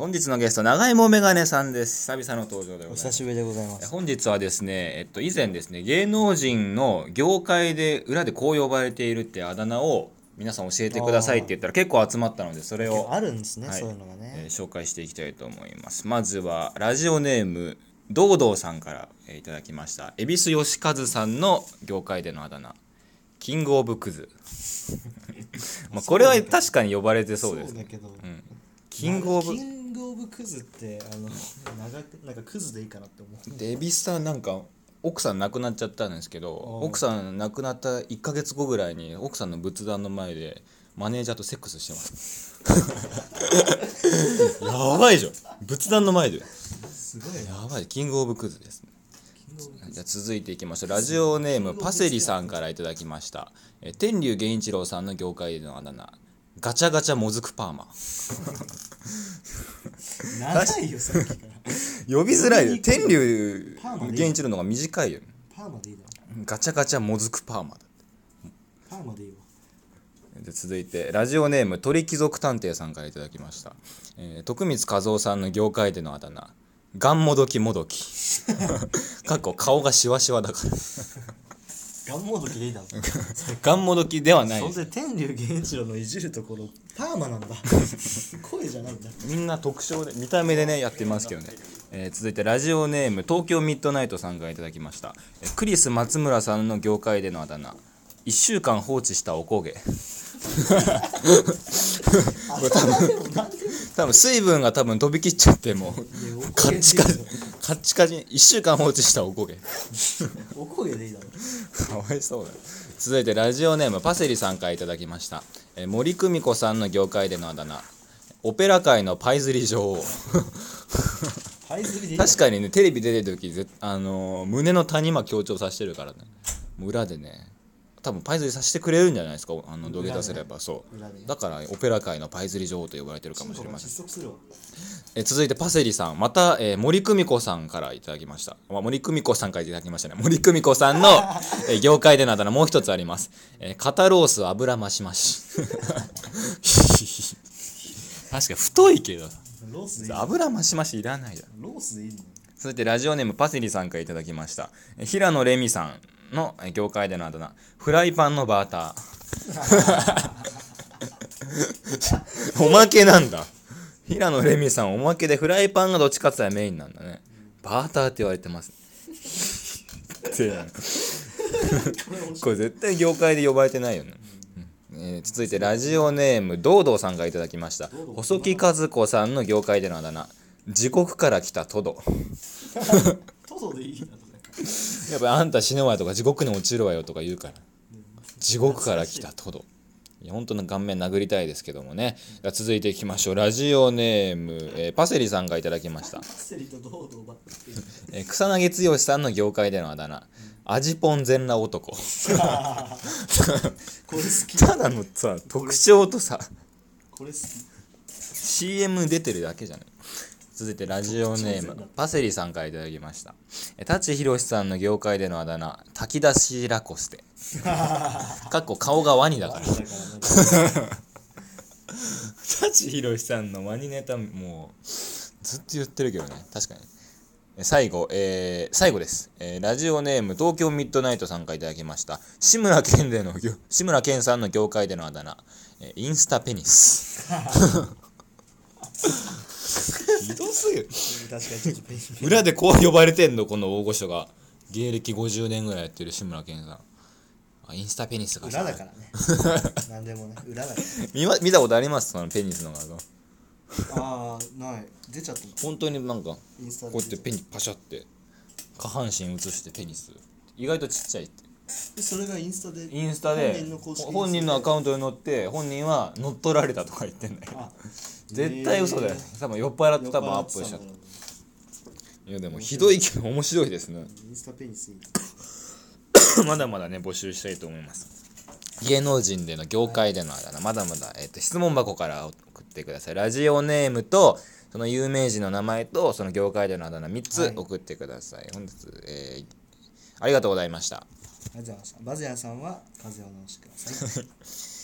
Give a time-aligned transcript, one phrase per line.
[0.00, 2.10] 本日のゲスト長芋メガネさんです。
[2.10, 3.06] 久々の登場でございます。
[3.06, 3.90] お久しぶりでございます。
[3.90, 14.32] 本日はですね、えっと、以前ですね芸能人の業界で裏でこう呼ばれているってあだ名を皆さん教えてくださいって言ったら結構集まったのでそれを、あるんですね、はいそういうのがね。
[14.38, 16.08] えー紹介していきたいと思います。
[16.08, 17.76] まずはラジオネーム
[18.10, 20.14] 堂々さんから、えーいただきました。
[20.16, 22.74] 恵比寿義和さんの業界でのあだ名。
[23.38, 24.30] キングオブクズ。
[25.92, 27.84] まあこれは確かに呼ばれてそうですね。
[27.84, 28.42] だけど、うん。
[28.88, 33.58] キングオブキングオブクズってあの長くなんかクズでいいかなって思う。
[33.58, 34.62] で恵比寿さんなんか
[35.02, 40.62] 奥さん亡くなっちゃったんですけど奥さん亡くなった1か月後ぐらいに奥さんの仏壇の前で
[40.96, 42.60] マネージャーとセックスしてます。
[44.64, 45.32] やばいじゃん。
[45.62, 46.44] 仏壇の前で。
[46.44, 47.62] すごいな。
[47.62, 47.86] やばい。
[47.86, 48.90] キングオブクズですね。
[49.90, 50.90] じゃあ続いていきましょう。
[50.90, 53.52] ラジオネームパセリさんからいただきました。
[53.80, 56.12] え天竜源一郎さんの業界でのあだ名
[56.60, 57.86] ガチャガチャもずくパーマ。
[60.40, 61.52] 長いよさっきから。
[62.18, 62.82] 呼びづらいよ。
[62.82, 65.20] 天竜源一郎の方が短いよ。
[65.54, 66.10] パーマでいいだろ。
[66.44, 67.80] ガチャガチャもずくパーマだ。
[68.90, 69.36] パーマでいいわ。
[70.42, 73.74] で続いてラジオネーム鳥貴族探偵さんからいただきました、
[74.16, 76.52] えー徳光和夫さんの業界でのあだ名。
[76.98, 78.42] ガンもどきもどき
[79.24, 80.70] かっこ顔がシワシワだから
[82.10, 82.86] ガンモードキでいいだろ。
[83.62, 84.60] ガンもどきではない。
[84.60, 87.46] そんで天竜源一郎のいじるところパーマなんだ。
[88.42, 89.08] 声じゃないんだ。
[89.26, 91.48] みんな特徴で見た目でねやってますけどね、
[91.92, 97.76] えー続いてラジオネーム東京ミッドナイトさんからいただきました、えークリス松村さんの業界でのあだ名。
[98.26, 99.70] 1週間放置したおこげ。
[99.70, 99.74] あ
[102.60, 102.88] れでも
[103.34, 103.56] なんで
[103.96, 106.52] 多分水分が多分飛び切っちゃってもう。
[106.54, 107.18] カッチカチ
[107.62, 109.58] カッチカチに1週間放置したおこげ。
[110.56, 111.26] おこげでいいだろ。
[111.86, 112.50] かわいそうだ。
[112.98, 115.42] 続いてラジオネームパセリさんからいただきました、
[115.76, 117.82] えー森久美子さんの業界でのあだ名。
[118.42, 120.04] オペラ界のパイズリ女王。
[122.16, 126.18] 確かにねテレビ出てる時ぜあのー胸の谷間強調させてるからね。
[126.82, 127.46] 裏でね
[128.02, 129.52] 多分パイズリさせてくれるんじゃないですか？
[129.68, 130.58] あの土下座すれば。
[130.58, 131.28] そう。
[131.28, 133.90] だからオペラ界のパイズリ女王と呼ばれてるかもしれません。
[135.16, 136.18] えー続いてパセリさん。
[136.18, 140.14] また、えー森久美子さんからいただきました、まあ、森久美子さんからいただきましたね。
[140.22, 141.08] 森久美子さんの、
[141.68, 145.42] えー業界でのあだ名もう一つあります、えー肩ロース油増し増し。
[148.30, 149.28] 確かに太いけど
[149.72, 150.12] ロース。
[150.14, 151.48] 油増し増しいらないだろ。
[151.70, 152.18] ロースでいいの？
[152.56, 154.70] 続いてラジオネームパセリさんからいただきました。
[154.98, 155.94] えー平野レミさん
[156.32, 157.52] のえー業界でのあだ名。
[157.78, 160.40] フライパンのバーター。
[162.64, 163.46] おまけなんだ。
[164.06, 167.22] 平野レミさんおまけでフライパンがどっちかって言ったらメインなんだね。
[167.62, 168.72] バーターって言われてます
[172.40, 174.14] これ絶対業界で呼ばれてないよね、
[174.92, 174.98] うん。
[174.98, 177.90] えー続いてラジオネーム堂々さんがいただきました。
[178.16, 180.28] 細木和子さんの業界でのあだ名。
[180.68, 182.02] 地獄から来たトド。
[185.10, 187.54] やっぱあんた死ぬわよとか地獄に落ちるわよとか言うから。
[188.38, 189.64] 地獄から来たトド。
[190.22, 192.16] いや本当の顔面殴りたいですけどもね。
[192.52, 193.34] 続いていきましょう。
[193.34, 197.56] ラジオネーム、えーパセリさんがいただきました、パセリと堂々奪ってる。
[198.12, 200.26] えー草薙剛さんの業界でのあだ名。
[200.66, 201.90] 味ポン全裸男。
[204.06, 204.56] これ好き。
[204.58, 206.38] ただのさ特徴とさ。
[207.10, 207.42] これ好き。
[208.12, 209.86] CM 出てるだけじゃない？
[210.60, 213.34] 続いてラジオネームパセリさんからいただきました。
[213.78, 217.24] え舘ひろしさんの業界でのあだ名炊き出しラコステ。
[217.64, 219.64] かっこ顔がワニだから。
[222.44, 226.34] 舘ひろしさんのワニネタもうずっと言ってるけどね。
[226.52, 226.80] 確かに。
[227.56, 232.20] え最後、えー最後です、えーラジオネーム東京ミッドナイトさんからいただきました。
[232.38, 235.38] 志村けんでの業 志村けんさんの業界でのあだ名、
[235.80, 237.30] えーインスタペニス
[240.22, 240.88] ひどすぎる。
[240.88, 244.28] 確かにちょっとペンギン裏でこう呼ばれてんのこの大御所が。
[244.72, 246.78] 芸歴50年ぐらいやってる志村けんさん。
[247.68, 248.62] あインスタペニスがさ。
[248.62, 249.10] 裏だからね。
[249.90, 250.80] なんでもね、裏だか
[251.12, 252.94] 見ま見たことありますそのペニスの画像。
[252.94, 253.00] ら。
[253.96, 254.86] ああ、ない。
[255.08, 255.52] 出ちゃったの。
[255.60, 256.92] 本当になんかインスタで。
[256.92, 258.06] こうやってペニパシャって
[258.78, 260.12] 下半身映してペニス。
[260.56, 261.42] 意外とちっちゃいって。
[261.42, 262.88] でそれがインスタで。
[262.90, 263.64] インスタで
[264.12, 267.70] 本人のアカウントに載って本人は乗っ取られたとか言ってんだよあ
[268.28, 269.14] 絶対嘘だよ。
[269.14, 269.40] えー。
[269.40, 274.04] 多分酔っ払って多分アップしちゃったいやでもひどいけど面白いですね。
[274.28, 274.92] インスタペニス。
[276.46, 278.08] まだまだね募集したいと思います。
[278.82, 283.14] 芸能人での業界でのあだ名まだまだ、えっと質問箱から送ってください。
[283.14, 284.38] ラジオネームと
[284.72, 287.52] その有名人の名前とその業界でのあだ名3つはい。
[287.56, 288.72] 送ってください、本日、
[289.06, 289.60] えー
[290.22, 291.06] ありがとうございました
[291.54, 292.00] ありがとうございました。
[292.02, 294.24] バズヤさんは風邪を治してください。